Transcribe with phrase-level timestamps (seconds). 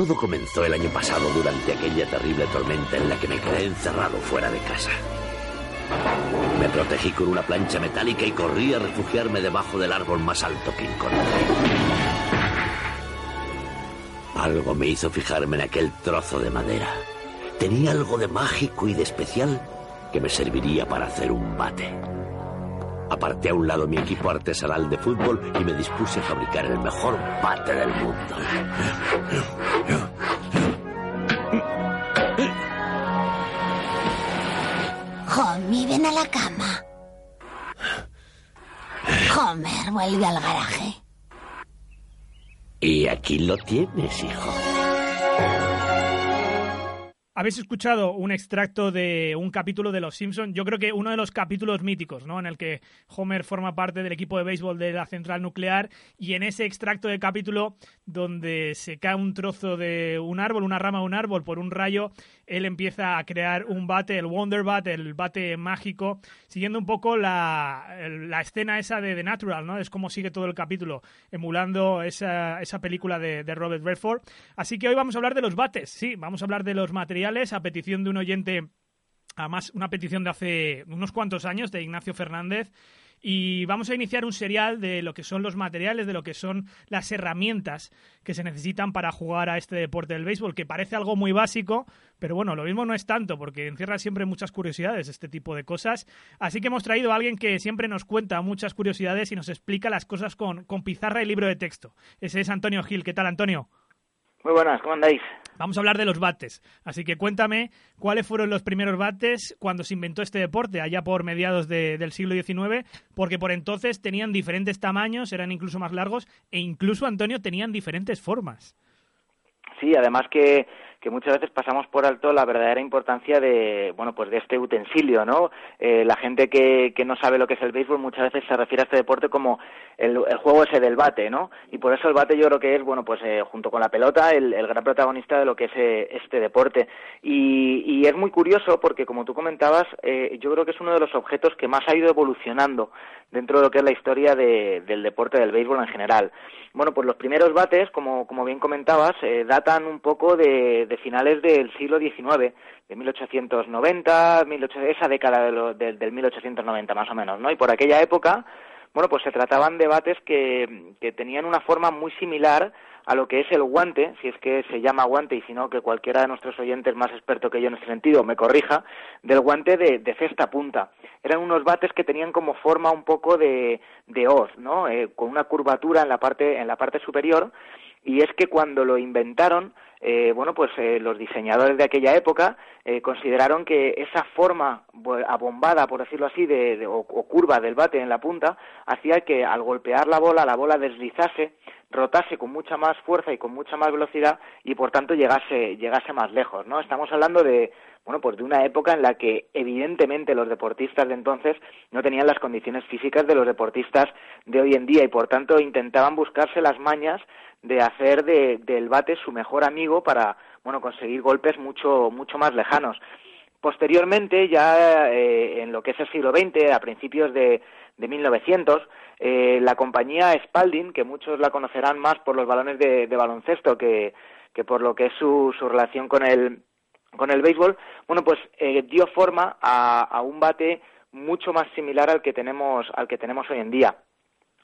[0.00, 4.16] Todo comenzó el año pasado durante aquella terrible tormenta en la que me quedé encerrado
[4.16, 4.88] fuera de casa.
[6.58, 10.74] Me protegí con una plancha metálica y corrí a refugiarme debajo del árbol más alto
[10.74, 11.18] que encontré.
[14.36, 16.94] Algo me hizo fijarme en aquel trozo de madera.
[17.58, 19.60] Tenía algo de mágico y de especial
[20.14, 21.92] que me serviría para hacer un bate.
[23.10, 26.78] Aparté a un lado mi equipo artesanal de fútbol y me dispuse a fabricar el
[26.78, 28.36] mejor bate del mundo.
[35.36, 36.84] Homie, ven a la cama.
[39.36, 40.94] Homer, vuelve al garaje.
[42.80, 44.50] Y aquí lo tienes, hijo.
[47.32, 51.16] Habéis escuchado un extracto de un capítulo de Los Simpsons, yo creo que uno de
[51.16, 52.40] los capítulos míticos, ¿no?
[52.40, 56.34] En el que Homer forma parte del equipo de béisbol de la central nuclear y
[56.34, 60.98] en ese extracto de capítulo donde se cae un trozo de un árbol, una rama
[60.98, 62.10] de un árbol por un rayo,
[62.50, 67.16] él empieza a crear un bate, el Wonder Bat, el bate mágico, siguiendo un poco
[67.16, 69.78] la, la escena esa de The Natural, ¿no?
[69.78, 74.22] Es como sigue todo el capítulo, emulando esa, esa película de, de Robert Redford.
[74.56, 76.92] Así que hoy vamos a hablar de los bates, sí, vamos a hablar de los
[76.92, 78.68] materiales a petición de un oyente,
[79.36, 82.72] además una petición de hace unos cuantos años, de Ignacio Fernández.
[83.20, 86.34] Y vamos a iniciar un serial de lo que son los materiales, de lo que
[86.34, 87.92] son las herramientas
[88.24, 91.86] que se necesitan para jugar a este deporte del béisbol, que parece algo muy básico,
[92.18, 95.64] pero bueno, lo mismo no es tanto, porque encierra siempre muchas curiosidades este tipo de
[95.64, 96.06] cosas.
[96.38, 99.90] Así que hemos traído a alguien que siempre nos cuenta muchas curiosidades y nos explica
[99.90, 101.94] las cosas con, con pizarra y libro de texto.
[102.20, 103.04] Ese es Antonio Gil.
[103.04, 103.68] ¿Qué tal, Antonio?
[104.42, 105.20] Muy buenas, ¿cómo andáis?
[105.58, 106.62] Vamos a hablar de los bates.
[106.84, 111.22] Así que cuéntame cuáles fueron los primeros bates cuando se inventó este deporte, allá por
[111.22, 116.60] mediados del siglo XIX, porque por entonces tenían diferentes tamaños, eran incluso más largos e
[116.60, 118.74] incluso, Antonio, tenían diferentes formas.
[119.80, 120.66] Sí, además que
[121.00, 125.24] que muchas veces pasamos por alto la verdadera importancia de, bueno, pues de este utensilio,
[125.24, 125.50] ¿no?
[125.78, 128.56] Eh, la gente que, que no sabe lo que es el béisbol muchas veces se
[128.56, 129.58] refiere a este deporte como
[130.00, 131.50] el, el juego ese del bate, ¿no?
[131.70, 133.90] Y por eso el bate yo creo que es, bueno, pues eh, junto con la
[133.90, 136.88] pelota, el, el, gran protagonista de lo que es eh, este deporte.
[137.22, 140.94] Y, y, es muy curioso porque, como tú comentabas, eh, yo creo que es uno
[140.94, 142.90] de los objetos que más ha ido evolucionando
[143.30, 146.32] dentro de lo que es la historia de, del deporte del béisbol en general.
[146.72, 149.14] Bueno, pues los primeros bates, como, como bien comentabas,
[149.46, 152.52] datan un poco de, de, finales del siglo XIX,
[152.88, 157.50] de 1890, 18, esa década de lo, de, del 1890 más o menos, ¿no?
[157.50, 158.44] Y por aquella época,
[158.92, 162.72] bueno, pues se trataban de bates que, que tenían una forma muy similar
[163.06, 165.70] a lo que es el guante, si es que se llama guante y si no,
[165.70, 168.84] que cualquiera de nuestros oyentes más experto que yo en este sentido me corrija,
[169.22, 170.90] del guante de, de cesta punta.
[171.22, 174.88] Eran unos bates que tenían como forma un poco de, de hoz, ¿no?
[174.88, 177.50] Eh, con una curvatura en la parte, en la parte superior,
[178.04, 182.56] y es que cuando lo inventaron, eh, bueno, pues eh, los diseñadores de aquella época
[182.84, 184.84] eh, consideraron que esa forma
[185.28, 188.56] abombada, por decirlo así, de, o, o, curva del bate en la punta,
[188.86, 191.52] hacía que al golpear la bola, la bola deslizase,
[191.90, 196.12] rotase con mucha más fuerza y con mucha más velocidad y por tanto llegase, llegase
[196.14, 196.80] más lejos, ¿no?
[196.80, 197.72] Estamos hablando de,
[198.04, 201.56] bueno, pues de una época en la que evidentemente los deportistas de entonces
[201.90, 204.06] no tenían las condiciones físicas de los deportistas
[204.46, 207.20] de hoy en día y por tanto intentaban buscarse las mañas
[207.62, 212.54] de hacer de, del bate su mejor amigo para, bueno, conseguir golpes mucho, mucho más
[212.54, 212.96] lejanos.
[213.60, 217.60] Posteriormente, ya eh, en lo que es el siglo XX, a principios de,
[217.96, 223.06] de 1900, eh, la compañía Spalding, que muchos la conocerán más por los balones de,
[223.06, 224.14] baloncesto que,
[224.54, 226.62] que, por lo que es su, su relación con el,
[227.16, 227.76] con el béisbol,
[228.08, 230.80] bueno, pues eh, dio forma a, a, un bate
[231.12, 233.94] mucho más similar al que tenemos, al que tenemos hoy en día,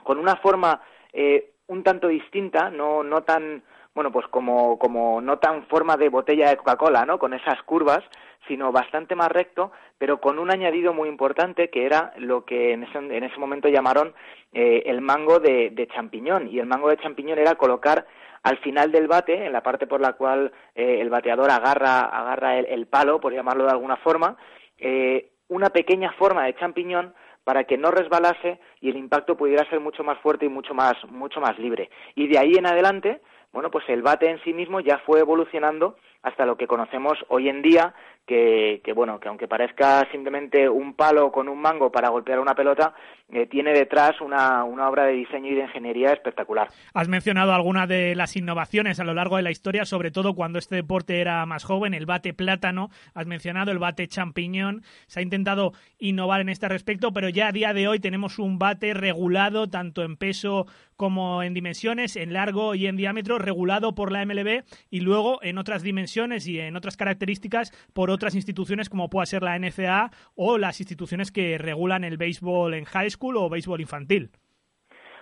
[0.02, 0.80] con una forma
[1.12, 3.62] eh, un tanto distinta, no, no tan,
[3.96, 7.18] bueno, pues como, como no tan forma de botella de Coca-Cola, ¿no?
[7.18, 8.04] Con esas curvas,
[8.46, 12.82] sino bastante más recto, pero con un añadido muy importante que era lo que en
[12.82, 14.12] ese, en ese momento llamaron
[14.52, 16.46] eh, el mango de, champiñón.
[16.48, 18.06] Y el mango de champiñón era colocar
[18.42, 22.58] al final del bate, en la parte por la cual eh, el bateador agarra, agarra
[22.58, 24.36] el, el, palo, por llamarlo de alguna forma,
[24.76, 29.80] eh, una pequeña forma de champiñón para que no resbalase y el impacto pudiera ser
[29.80, 31.88] mucho más fuerte y mucho más, mucho más libre.
[32.14, 33.22] Y de ahí en adelante,
[33.56, 37.48] bueno, pues el bate en sí mismo ya fue evolucionando hasta lo que conocemos hoy
[37.48, 37.94] en día,
[38.26, 42.54] que, que, bueno, que aunque parezca simplemente un palo con un mango para golpear una
[42.54, 42.92] pelota,
[43.32, 46.68] eh, tiene detrás una, una, obra de diseño y de ingeniería espectacular.
[46.94, 50.58] Has mencionado algunas de las innovaciones a lo largo de la historia, sobre todo cuando
[50.58, 55.22] este deporte era más joven, el bate plátano, has mencionado el bate champiñón, se ha
[55.22, 59.68] intentado innovar en este respecto, pero ya a día de hoy tenemos un bate regulado
[59.68, 60.66] tanto en peso
[60.96, 65.56] como en dimensiones, en largo y en diámetro, regulado por la MLB y luego en
[65.56, 70.58] otras dimensiones y en otras características por otras instituciones como pueda ser la NCAA o
[70.58, 74.30] las instituciones que regulan el béisbol en high school o béisbol infantil.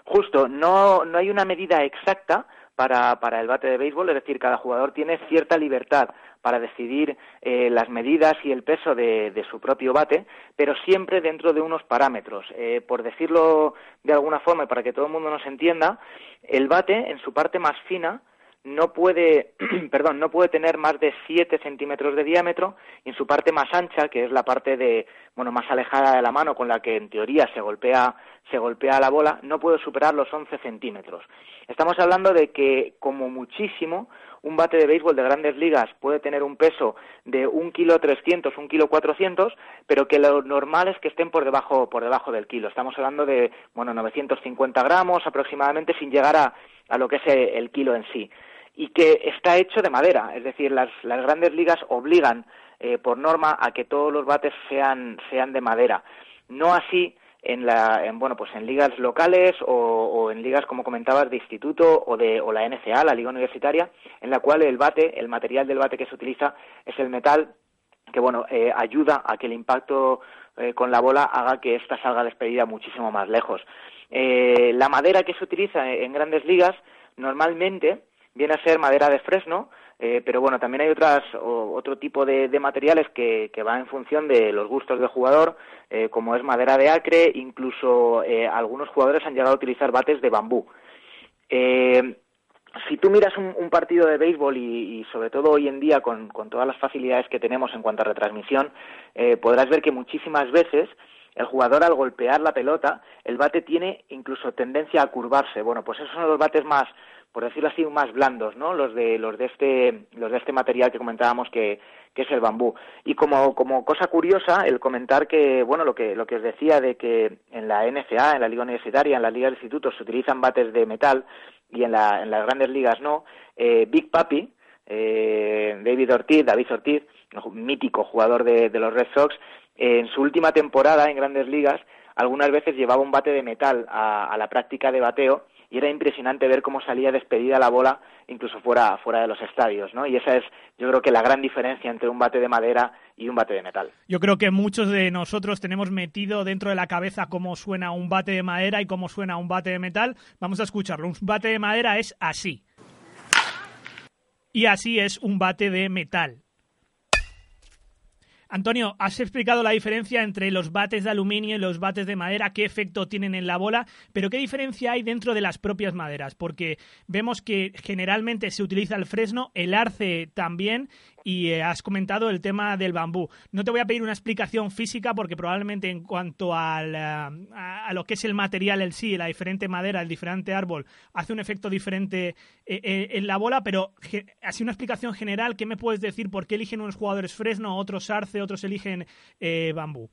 [0.04, 4.38] Justo, no, no hay una medida exacta para, para el bate de béisbol, es decir,
[4.38, 6.08] cada jugador tiene cierta libertad
[6.44, 11.54] para decidir eh, las medidas y el peso de, su propio bate, pero siempre dentro
[11.54, 12.44] de unos parámetros.
[12.54, 15.98] Eh, por decirlo de alguna forma para que todo el mundo nos entienda,
[16.42, 18.20] el bate en su parte más fina
[18.62, 19.54] no puede,
[19.90, 22.76] perdón, no puede tener más de 7 centímetros de diámetro
[23.06, 26.22] y en su parte más ancha, que es la parte de, bueno, más alejada de
[26.22, 28.14] la mano con la que en teoría se golpea,
[28.50, 31.24] se golpea la bola, no puede superar los 11 centímetros.
[31.66, 34.08] Estamos hablando de que, como muchísimo,
[34.42, 38.56] un bate de béisbol de grandes ligas puede tener un peso de un kilo trescientos,
[38.58, 39.54] un kilo cuatrocientos,
[39.86, 42.68] pero que lo normal es que estén por debajo, por debajo del kilo.
[42.68, 46.54] Estamos hablando de, bueno, 950 gramos aproximadamente sin llegar a,
[46.90, 48.30] a lo que es el kilo en sí.
[48.76, 52.44] Y que está hecho de madera, es decir, las, las grandes ligas obligan
[52.80, 56.02] eh, por norma a que todos los bates sean, sean de madera.
[56.48, 61.28] No así en la en, bueno pues en ligas locales o, en ligas como comentabas
[61.28, 63.90] de instituto o de o la NCA la liga universitaria
[64.20, 66.54] en la cual el bate el material del bate que se utiliza
[66.86, 67.54] es el metal
[68.12, 70.20] que bueno eh, ayuda a que el impacto
[70.56, 73.60] eh, con la bola haga que ésta salga despedida muchísimo más lejos
[74.10, 76.74] eh, la madera que se utiliza en grandes ligas
[77.16, 78.04] normalmente
[78.34, 79.68] viene a ser madera de fresno
[79.98, 84.28] eh, pero bueno, también hay otras, otro tipo de, materiales que, que va en función
[84.28, 85.56] de los gustos del jugador,
[85.90, 90.20] eh, como es madera de acre, incluso eh, algunos jugadores han llegado a utilizar bates
[90.20, 90.66] de bambú.
[91.48, 96.50] si tú miras un, partido de béisbol y, sobre todo hoy en día con, con,
[96.50, 98.70] todas las facilidades que tenemos en cuanto a retransmisión,
[99.40, 100.88] podrás ver que muchísimas veces
[101.34, 105.62] el jugador al golpear la pelota, el bate tiene incluso tendencia a curvarse.
[105.62, 106.84] Bueno, pues esos son los bates más,
[107.34, 108.74] por decirlo así, más blandos, ¿no?
[108.74, 111.80] Los de los de este los de este material que comentábamos que,
[112.14, 112.76] que es el bambú.
[113.04, 116.80] Y como, como cosa curiosa, el comentar que, bueno, lo que, lo que os decía
[116.80, 120.04] de que en la NCA, en la liga universitaria, en la liga de institutos se
[120.04, 121.24] utilizan bates de metal
[121.70, 123.24] y en, la, en las grandes ligas no,
[123.56, 124.48] eh, Big Papi,
[124.86, 127.02] eh, David Ortiz, David Ortiz,
[127.50, 129.34] mítico jugador de, los Red Sox,
[129.74, 131.80] en su última temporada en grandes ligas,
[132.14, 136.46] algunas veces llevaba un bate de metal a la práctica de bateo y era impresionante
[136.46, 140.06] ver cómo salía despedida la bola incluso fuera, fuera de los estadios, ¿no?
[140.06, 140.44] Y esa es,
[140.78, 143.62] yo creo que la gran diferencia entre un bate de madera y un bate de
[143.62, 143.90] metal.
[144.06, 148.08] Yo creo que muchos de nosotros tenemos metido dentro de la cabeza cómo suena un
[148.08, 150.16] bate de madera y cómo suena un bate de metal.
[150.38, 151.08] Vamos a escucharlo.
[151.08, 152.62] Un bate de madera es así.
[154.52, 156.43] Y así es un bate de metal.
[158.54, 162.52] Antonio, has explicado la diferencia entre los bates de aluminio y los bates de madera,
[162.52, 166.36] qué efecto tienen en la bola, pero qué diferencia hay dentro de las propias maderas,
[166.36, 166.78] porque
[167.08, 170.88] vemos que generalmente se utiliza el fresno, el arce también,
[171.24, 173.28] y eh, has comentado el tema del bambú.
[173.50, 177.90] No te voy a pedir una explicación física porque probablemente en cuanto al, eh, a,
[177.94, 180.84] lo que es el material en sí, la diferente madera, el diferente árbol,
[181.14, 182.36] hace un efecto diferente
[182.66, 183.92] eh, en la bola, pero
[184.42, 188.10] así una explicación general, ¿qué me puedes decir por qué eligen unos jugadores fresno, otros
[188.10, 189.06] arce, otros eligen
[189.74, 190.10] bambú?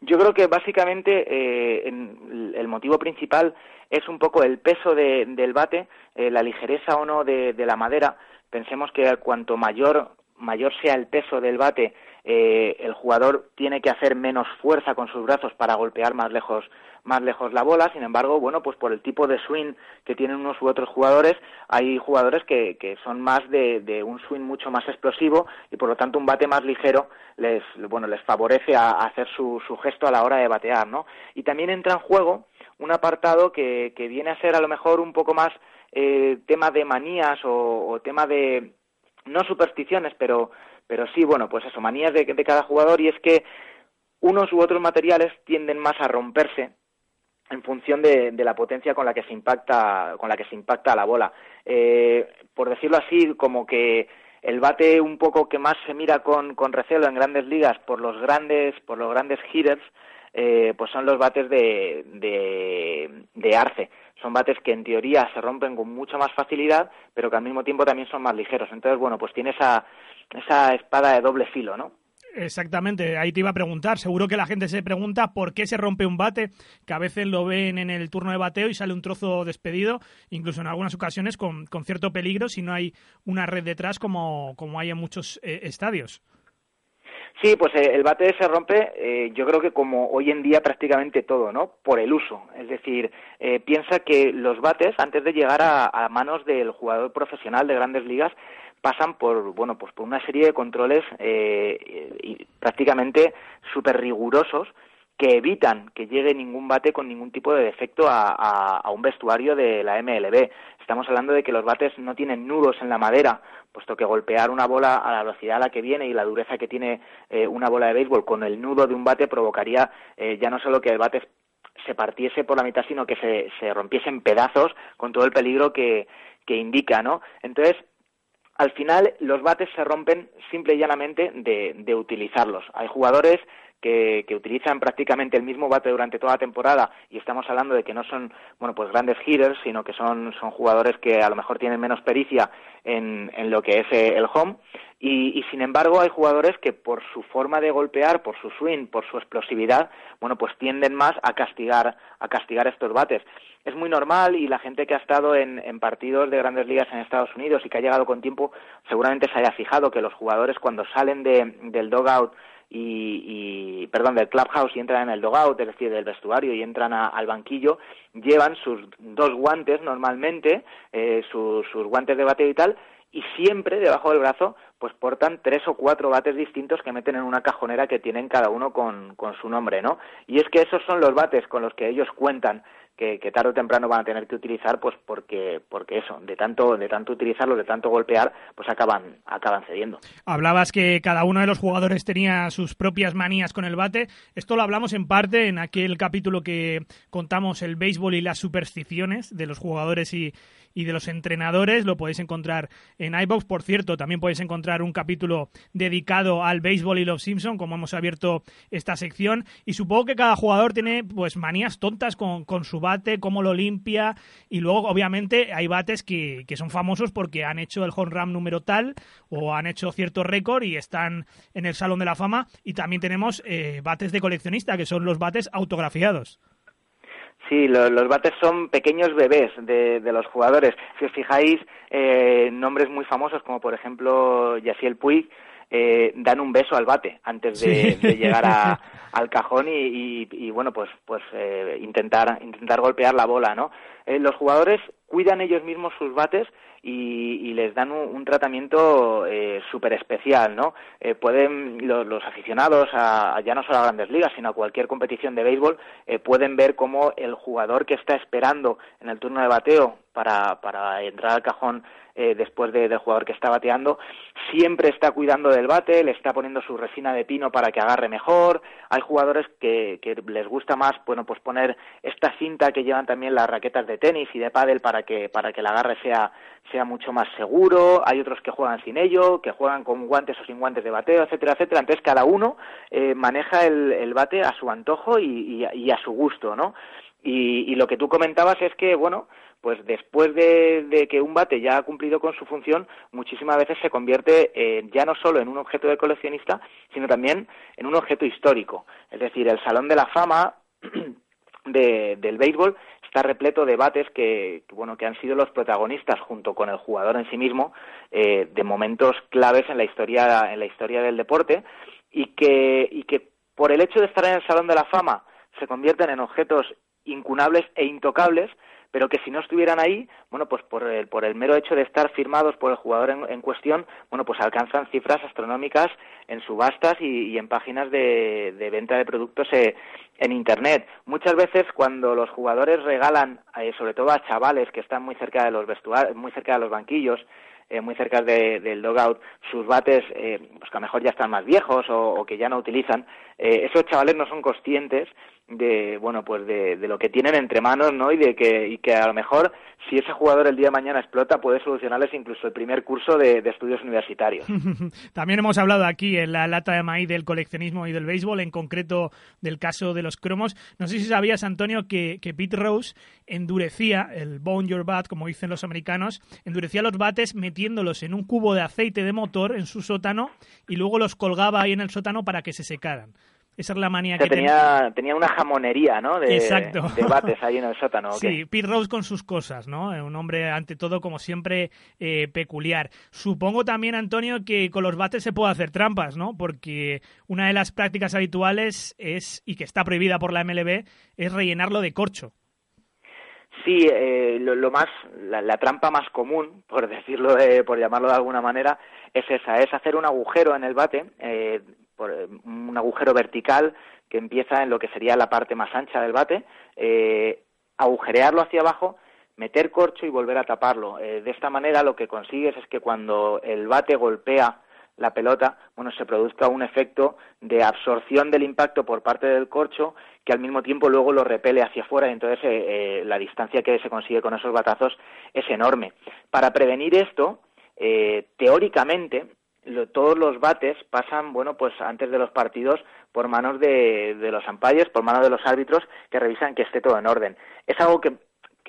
[0.00, 3.54] Yo creo que básicamente el motivo principal
[3.90, 8.16] es un poco el peso del bate, la ligereza o no de, la madera
[8.50, 13.90] pensemos que cuanto mayor, mayor sea el peso del bate, eh, el jugador tiene que
[13.90, 16.64] hacer menos fuerza con sus brazos para golpear más lejos
[17.04, 17.90] más lejos la bola.
[17.92, 21.34] Sin embargo, bueno, pues por el tipo de swing que tienen unos u otros jugadores,
[21.68, 25.88] hay jugadores que, que son más de, de, un swing mucho más explosivo y por
[25.88, 30.06] lo tanto un bate más ligero les, bueno, les favorece a, hacer su, su, gesto
[30.06, 31.06] a la hora de batear, ¿no?
[31.34, 32.46] Y también entra en juego
[32.78, 35.50] un apartado que, que viene a ser a lo mejor un poco más
[35.92, 38.72] eh, tema de manías o, tema de
[39.26, 40.50] no supersticiones, pero
[40.86, 43.00] pero sí, bueno, pues eso, manías de, de cada jugador.
[43.00, 43.44] Y es que
[44.20, 46.70] unos u otros materiales tienden más a romperse
[47.50, 50.96] en función de, la potencia con la que se impacta con la que se impacta
[50.96, 51.32] la bola.
[51.64, 54.08] Eh, por decirlo así como que
[54.42, 58.00] el bate un poco que más se mira con, con recelo en grandes ligas por
[58.00, 59.82] los grandes por los grandes hitters
[60.32, 62.04] eh, pues son los bates de,
[63.34, 67.36] de arce son bates que en teoría se rompen con mucha más facilidad, pero que
[67.36, 68.68] al mismo tiempo también son más ligeros.
[68.72, 69.84] Entonces, bueno, pues tiene esa,
[70.30, 71.92] esa espada de doble filo, ¿no?
[72.34, 73.98] Exactamente, ahí te iba a preguntar.
[73.98, 76.50] Seguro que la gente se pregunta por qué se rompe un bate,
[76.86, 80.00] que a veces lo ven en el turno de bateo y sale un trozo despedido,
[80.30, 84.54] incluso en algunas ocasiones con, con cierto peligro si no hay una red detrás como,
[84.56, 86.22] como hay en muchos eh, estadios.
[87.42, 90.60] Sí, pues eh, el bate se rompe, eh, yo creo que como hoy en día
[90.60, 91.72] prácticamente todo, ¿no?
[91.82, 92.42] Por el uso.
[92.58, 97.66] Es decir, eh, piensa que los bates, antes de llegar a, manos del jugador profesional
[97.66, 98.32] de grandes ligas,
[98.82, 101.04] pasan por, bueno, pues por una serie de controles
[102.58, 103.34] prácticamente
[103.72, 104.68] súper rigurosos
[105.20, 109.84] que evitan que llegue ningún bate con ningún tipo de defecto a, un vestuario de
[109.84, 110.48] la MLB.
[110.80, 114.48] Estamos hablando de que los bates no tienen nudos en la madera, puesto que golpear
[114.48, 117.46] una bola a la velocidad a la que viene y la dureza que tiene eh,
[117.46, 120.80] una bola de béisbol con el nudo de un bate provocaría eh, ya no solo
[120.80, 121.28] que el bate
[121.84, 125.32] se partiese por la mitad, sino que se, se rompiese en pedazos con todo el
[125.32, 126.08] peligro que,
[126.46, 127.20] que indica, ¿no?
[127.42, 127.76] Entonces,
[128.56, 132.64] al final los bates se rompen simple y llanamente de, de utilizarlos.
[132.72, 133.38] Hay jugadores
[133.80, 137.94] que, utilizan prácticamente el mismo bate durante toda la temporada y estamos hablando de que
[137.94, 141.58] no son bueno pues grandes hitters sino que son, son jugadores que a lo mejor
[141.58, 142.50] tienen menos pericia
[142.84, 144.56] en, en lo que es eh, el home.
[145.02, 148.86] Y, y, sin embargo hay jugadores que por su forma de golpear por su swing
[148.86, 153.22] por su explosividad bueno pues tienden más a castigar a castigar estos bates.
[153.64, 156.88] Es muy normal y la gente que ha estado en, en, partidos de grandes ligas
[156.92, 158.52] en Estados Unidos y que ha llegado con tiempo
[158.88, 162.32] seguramente se haya fijado que los jugadores cuando salen de, del dogout
[162.70, 166.92] y, perdón, del clubhouse y entran en el dogout, es decir, del vestuario y entran
[166.92, 167.78] al banquillo,
[168.14, 172.76] llevan sus dos guantes normalmente, eh, sus, sus guantes de bate y tal,
[173.12, 177.22] y siempre debajo del brazo pues portan tres o cuatro bates distintos que meten en
[177.22, 179.98] una cajonera que tienen cada uno con, con su nombre, ¿no?
[180.26, 182.62] Y es que esos son los bates con los que ellos cuentan
[183.00, 186.76] que, tarde o temprano van a tener que utilizar, pues porque, porque eso, de tanto,
[186.76, 189.98] de tanto utilizarlo, de tanto golpear, pues acaban, acaban cediendo.
[190.26, 194.08] Hablabas que cada uno de los jugadores tenía sus propias manías con el bate.
[194.34, 199.34] Esto lo hablamos en parte en aquel capítulo que contamos el béisbol y las supersticiones
[199.34, 200.34] de los jugadores y,
[200.74, 201.84] y de los entrenadores.
[201.84, 203.44] Lo podéis encontrar en iBox.
[203.44, 207.94] Por cierto, también podéis encontrar un capítulo dedicado al béisbol y los Simpson, como hemos
[207.94, 209.44] abierto esta sección.
[209.64, 212.89] Y supongo que cada jugador tiene pues manías tontas con, con su bate,
[213.20, 214.16] cómo lo limpia.
[214.48, 218.32] Y luego, obviamente, hay bates que, que son famosos porque han hecho el home run
[218.32, 218.94] número tal
[219.28, 222.46] o han hecho cierto récord y están en el Salón de la Fama.
[222.64, 226.40] Y también tenemos eh, bates de coleccionista, que son los bates autografiados.
[227.48, 230.72] Sí, los bates son pequeños bebés de, los jugadores.
[230.98, 231.58] Si os fijáis,
[231.90, 235.28] eh, nombres muy famosos como por ejemplo Yaciel Puig,
[235.70, 238.44] eh, dan un beso al bate antes de, llegar
[239.12, 243.70] al cajón y, bueno pues pues eh, intentar intentar golpear la bola no
[244.06, 246.48] los jugadores cuidan ellos mismos sus bates
[246.82, 250.74] y, les dan un, tratamiento eh, súper especial, ¿no?
[251.00, 255.34] Eh, pueden los, aficionados, a, ya no solo a grandes ligas, sino a cualquier competición
[255.34, 259.48] de béisbol, eh, pueden ver cómo el jugador que está esperando en el turno de
[259.48, 261.84] bateo para, para entrar al cajón
[262.16, 263.98] eh, después del jugador que está bateando,
[264.50, 268.08] siempre está cuidando del bate, le está poniendo su resina de pino para que agarre
[268.08, 268.60] mejor.
[268.88, 273.48] Hay jugadores que, les gusta más, bueno, pues poner esta cinta que llevan también las
[273.48, 276.32] raquetas de tenis y de pádel para que, para que el agarre sea,
[276.72, 278.02] sea mucho más seguro.
[278.04, 281.22] Hay otros que juegan sin ello, que juegan con guantes o sin guantes de bateo,
[281.22, 281.80] etcétera, etcétera.
[281.80, 282.56] Entonces cada uno
[282.90, 286.74] eh, maneja el, bate a su antojo y, a su gusto, ¿no?
[287.22, 289.28] Y, y, lo que tú comentabas es que, bueno,
[289.60, 293.90] pues después de, que un bate ya ha cumplido con su función, muchísimas veces se
[293.90, 296.60] convierte ya no solo en un objeto de coleccionista,
[296.94, 298.86] sino también en un objeto histórico.
[299.10, 300.54] Es decir, el Salón de la Fama
[301.64, 302.76] del béisbol
[303.10, 307.16] está repleto de bates que, bueno, que han sido los protagonistas junto con el jugador
[307.16, 307.72] en sí mismo
[308.12, 311.64] eh, de momentos claves en la historia, en la historia del deporte
[312.12, 315.24] y que, y que por el hecho de estar en el Salón de la Fama
[315.58, 316.72] se convierten en objetos
[317.04, 318.48] incunables e intocables
[318.90, 321.82] pero que si no estuvieran ahí, bueno, pues por el, por el mero hecho de
[321.82, 325.88] estar firmados por el jugador en, cuestión, bueno, pues alcanzan cifras astronómicas
[326.28, 329.74] en subastas y, en páginas de, venta de productos eh,
[330.20, 330.86] en Internet.
[331.06, 335.44] Muchas veces cuando los jugadores regalan, eh, sobre todo a chavales que están muy cerca
[335.44, 337.18] de los vestuarios, muy cerca de los banquillos,
[337.68, 341.44] eh, muy cerca del dogout, sus bates, pues que a lo mejor ya están más
[341.44, 343.06] viejos o, que ya no utilizan,
[343.38, 345.08] esos chavales no son conscientes
[345.50, 349.14] de bueno pues de, lo que tienen entre manos no y de que a lo
[349.14, 349.52] mejor
[349.88, 353.38] si ese jugador el día de mañana explota puede solucionarles incluso el primer curso de,
[353.38, 354.46] estudios universitarios
[355.12, 358.50] también hemos hablado aquí en la lata de maíz del coleccionismo y del béisbol en
[358.50, 359.10] concreto
[359.40, 360.56] del caso de los cromos.
[360.78, 362.94] No sé si sabías Antonio que, que Pete Rose
[363.26, 368.24] endurecía el bone your bat como dicen los americanos endurecía los bates metiéndolos en un
[368.24, 370.30] cubo de aceite de motor en su sótano
[370.68, 373.14] y luego los colgaba ahí en el sótano para que se secaran
[373.60, 374.90] Esa es la manía que tenía.
[374.94, 376.18] Tenía una jamonería, ¿no?
[376.18, 376.80] De, Exacto.
[376.96, 378.12] de bates ahí en el sótano.
[378.12, 379.90] Sí, Pete Rose con sus cosas, ¿no?
[379.90, 382.88] Un hombre, ante todo, como siempre, eh, peculiar.
[383.10, 386.38] Supongo también, Antonio, que con los bates se puede hacer trampas, ¿no?
[386.38, 390.86] Porque una de las prácticas habituales es, y que está prohibida por la MLB,
[391.18, 392.32] es rellenarlo de corcho.
[393.66, 394.86] Sí, eh, lo, más,
[395.18, 397.36] la, trampa más común, por decirlo,
[397.66, 398.78] por llamarlo de alguna manera,
[399.12, 401.60] es esa, es hacer un agujero en el bate, eh,
[402.00, 402.10] por,
[402.44, 403.74] un agujero vertical
[404.08, 406.44] que empieza en lo que sería la parte más ancha del bate,
[406.76, 407.42] eh,
[407.76, 408.96] agujerearlo hacia abajo,
[409.36, 410.96] meter corcho y volver a taparlo.
[410.96, 414.60] de esta manera lo que consigues es que cuando el bate golpea
[415.00, 419.94] la pelota, bueno, se produzca un efecto de absorción del impacto por parte del corcho
[420.24, 423.62] que al mismo tiempo luego lo repele hacia afuera y entonces eh, eh, la distancia
[423.62, 424.96] que se consigue con esos batazos
[425.32, 425.94] es enorme.
[426.30, 427.40] Para prevenir esto,
[427.76, 429.26] eh, teóricamente,
[429.92, 432.80] todos los bates pasan, bueno, pues antes de los partidos
[433.12, 436.80] por manos de, de los umpires, por manos de los árbitros que revisan que esté
[436.80, 437.36] todo en orden.
[437.66, 438.16] Es algo que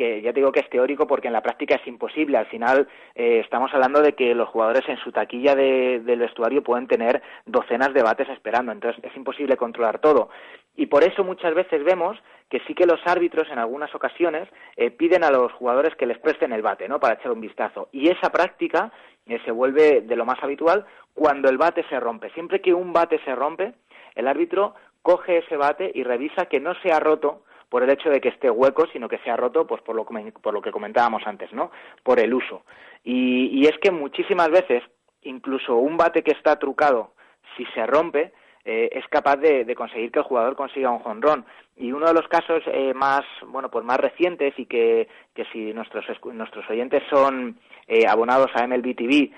[0.02, 2.36] que ya digo que es teórico porque en la práctica es imposible.
[2.36, 6.88] Al final eh, estamos hablando de que los jugadores en su taquilla del vestuario pueden
[6.88, 10.30] tener docenas de bates esperando, entonces es imposible controlar todo.
[10.76, 12.18] Y por eso muchas veces vemos
[12.50, 16.18] que sí que los árbitros en algunas ocasiones eh, piden a los jugadores que les
[16.18, 17.00] presten el bate, ¿no?
[17.00, 17.90] Para echar un vistazo.
[17.92, 18.92] Y esa práctica
[19.28, 22.32] eh, se vuelve de lo más habitual cuando el bate se rompe.
[22.32, 23.74] Siempre que un bate se rompe,
[24.16, 28.10] el árbitro coge ese bate y revisa que no se ha roto por el hecho
[28.10, 30.74] de que esté hueco, sino que se ha roto pues por lo, por lo que
[30.74, 31.72] comentábamos antes, ¿no?
[32.04, 32.66] Por el uso.
[33.02, 34.84] Y, es que muchísimas veces,
[35.22, 37.14] incluso un bate que está trucado,
[37.56, 38.34] si se rompe,
[38.66, 41.46] eh, es capaz de, conseguir que el jugador consiga un jonrón.
[41.78, 45.74] Y uno de los casos eh, más, bueno, pues más recientes y que, que si
[45.74, 49.32] nuestros, nuestros oyentes son eh, abonados a MLB TV,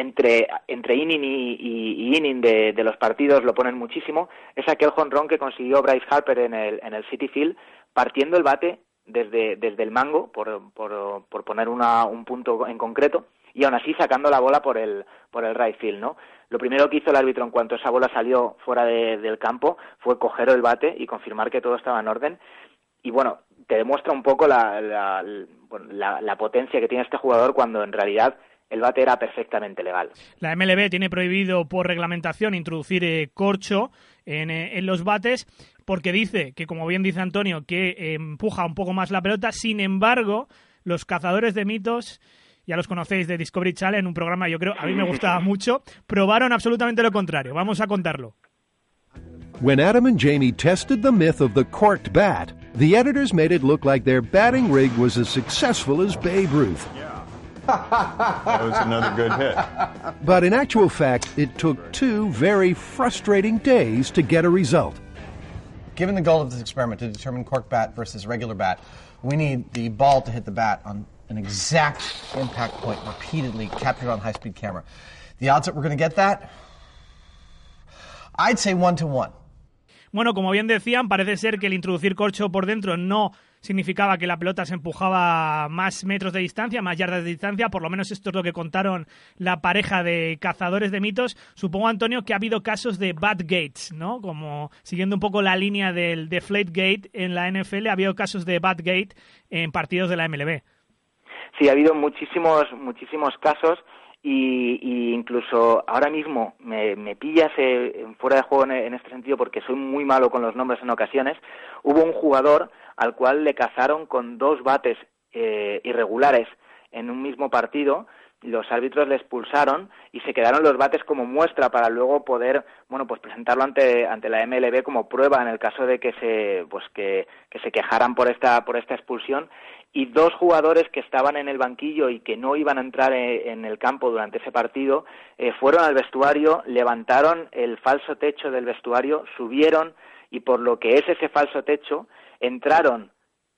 [0.00, 5.38] entre, entre inning y, inning de, los partidos lo ponen muchísimo, es aquel jonrón que
[5.38, 7.56] consiguió Bryce Harper en el, en el City Field
[7.92, 13.26] partiendo el bate desde, desde el mango, por, por, poner una, un punto en concreto,
[13.52, 16.16] y aún así sacando la bola por el, por el right field, ¿no?
[16.48, 20.18] Lo primero que hizo el árbitro en cuanto esa bola salió fuera del campo fue
[20.18, 22.38] coger el bate y confirmar que todo estaba en orden.
[23.02, 23.38] Y bueno,
[23.68, 25.22] te demuestra un poco la, la,
[26.20, 28.36] la potencia que tiene este jugador cuando en realidad
[28.70, 30.10] el bate era perfectamente legal.
[30.38, 33.90] La MLB tiene prohibido por reglamentación introducir eh, corcho
[34.24, 35.46] eh, en, los bates
[35.84, 39.50] porque dice que, como bien dice Antonio, que eh, empuja un poco más la pelota.
[39.50, 40.48] Sin embargo,
[40.84, 42.20] los cazadores de mitos
[42.66, 45.40] ya los conocéis de Discovery Channel, en un programa yo creo a mí me gustaba
[45.40, 47.52] mucho, probaron absolutamente lo contrario.
[47.54, 48.36] Vamos a contarlo.
[49.60, 53.62] When Adam and Jamie tested the myth of the corked bat, the editors made it
[53.62, 56.88] look like their batting rig was as successful as Babe Ruth.
[57.70, 59.56] That was another good hit.
[60.24, 64.98] But in actual fact, it took two very frustrating days to get a result.
[65.94, 68.80] Given the goal of this experiment to determine cork bat versus regular bat,
[69.22, 72.02] we need the ball to hit the bat on an exact
[72.36, 74.82] impact point repeatedly captured on high speed camera.
[75.38, 76.50] The odds that we're going to get that?
[78.34, 79.32] I'd say one to one.
[80.12, 84.26] Bueno, como bien decían, parece ser que el introducir corcho por dentro no significaba que
[84.26, 88.10] la pelota se empujaba más metros de distancia, más yardas de distancia, por lo menos
[88.10, 91.36] esto es lo que contaron la pareja de cazadores de mitos.
[91.54, 94.20] Supongo, Antonio, que ha habido casos de bad gates, ¿no?
[94.20, 98.44] Como siguiendo un poco la línea del deflate gate en la NFL, ha habido casos
[98.44, 99.14] de bad gate
[99.50, 100.62] en partidos de la MLB.
[101.58, 103.78] Sí, ha habido muchísimos, muchísimos casos
[104.22, 109.62] y, incluso ahora mismo me, me pillas eh, fuera de juego en, este sentido porque
[109.62, 111.36] soy muy malo con los nombres en ocasiones.
[111.82, 112.70] Hubo un jugador
[113.00, 114.98] al cual le cazaron con dos bates
[115.32, 116.46] eh, irregulares
[116.92, 118.06] en un mismo partido.
[118.42, 123.06] Los árbitros le expulsaron y se quedaron los bates como muestra para luego poder bueno
[123.06, 126.84] pues presentarlo ante ante la MLB como prueba en el caso de que se pues
[126.94, 129.48] que, que se quejaran por esta por esta expulsión.
[129.94, 133.50] Y dos jugadores que estaban en el banquillo y que no iban a entrar eh,
[133.50, 135.06] en el campo durante ese partido
[135.38, 139.94] eh, fueron al vestuario, levantaron el falso techo del vestuario, subieron
[140.30, 142.06] y por lo que es ese falso techo
[142.40, 143.12] entraron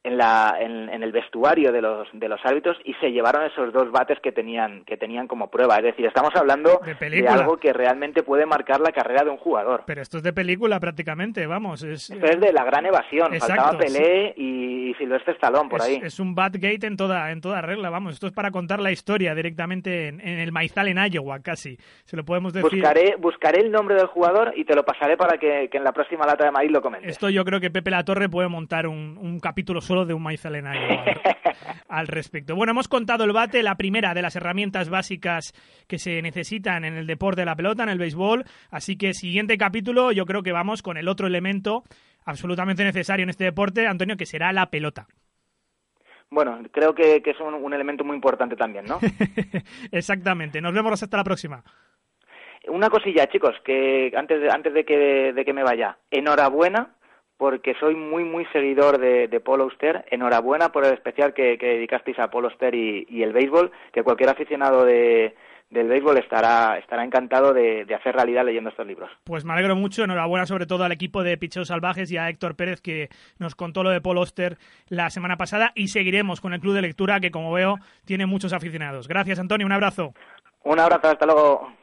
[0.05, 3.91] en, la, en, el vestuario de los, de los árbitros y se llevaron esos dos
[3.93, 5.77] bates que tenían, que tenían como prueba.
[5.77, 9.85] Es decir, estamos hablando de, algo que realmente puede marcar la carrera de un jugador.
[9.87, 11.83] Pero esto es de película prácticamente, vamos.
[11.85, 13.33] Es, esto es de la gran evasión.
[13.39, 16.01] Faltaba Pelé y Silvestre Stallone por ahí.
[16.03, 18.15] Es un Batgate en toda, en toda regla, vamos.
[18.15, 21.77] Esto es para contar la historia directamente en, el maizal en Iowa, casi.
[22.05, 22.71] Se lo podemos decir.
[22.71, 26.27] Buscaré, buscaré el nombre del jugador y te lo pasaré para que, en la próxima
[26.27, 27.11] lata de maíz lo comentes.
[27.11, 30.83] Esto yo creo que Pepe La Torre puede montar un, un capítulo de un maizalenario
[31.89, 32.57] al, respecto.
[32.57, 35.53] Bueno, hemos contado el bate, la primera de las herramientas básicas
[35.87, 38.45] que se necesitan en el deporte de la pelota, en el béisbol.
[38.71, 41.85] Así que siguiente capítulo, yo creo que vamos con el otro elemento
[42.25, 45.07] absolutamente necesario en este deporte, Antonio, que será la pelota.
[46.31, 48.99] Bueno, creo que, es un, elemento muy importante también, ¿no?
[49.93, 50.63] Exactamente.
[50.63, 51.63] Nos vemos hasta la próxima.
[52.69, 55.99] Una cosilla, chicos, que antes de, antes de que, de que me vaya.
[56.11, 56.95] Enhorabuena
[57.43, 60.05] porque soy muy, muy seguidor de, de Paul Auster.
[60.13, 64.85] Enhorabuena por el especial que, dedicasteis a Paul Auster y, el béisbol, que cualquier aficionado
[64.85, 65.35] de,
[65.69, 69.11] del béisbol estará, estará encantado de, hacer realidad leyendo estos libros.
[69.25, 72.55] Pues me alegro mucho, enhorabuena sobre todo al equipo de Picheos Salvajes y a Héctor
[72.55, 73.09] Pérez que
[73.41, 76.83] nos contó lo de Paul Auster la semana pasada y seguiremos con el club de
[76.83, 77.75] lectura que como veo
[78.05, 79.09] tiene muchos aficionados.
[79.09, 80.15] Gracias Antonio, un abrazo.
[80.63, 81.82] Un abrazo, hasta luego.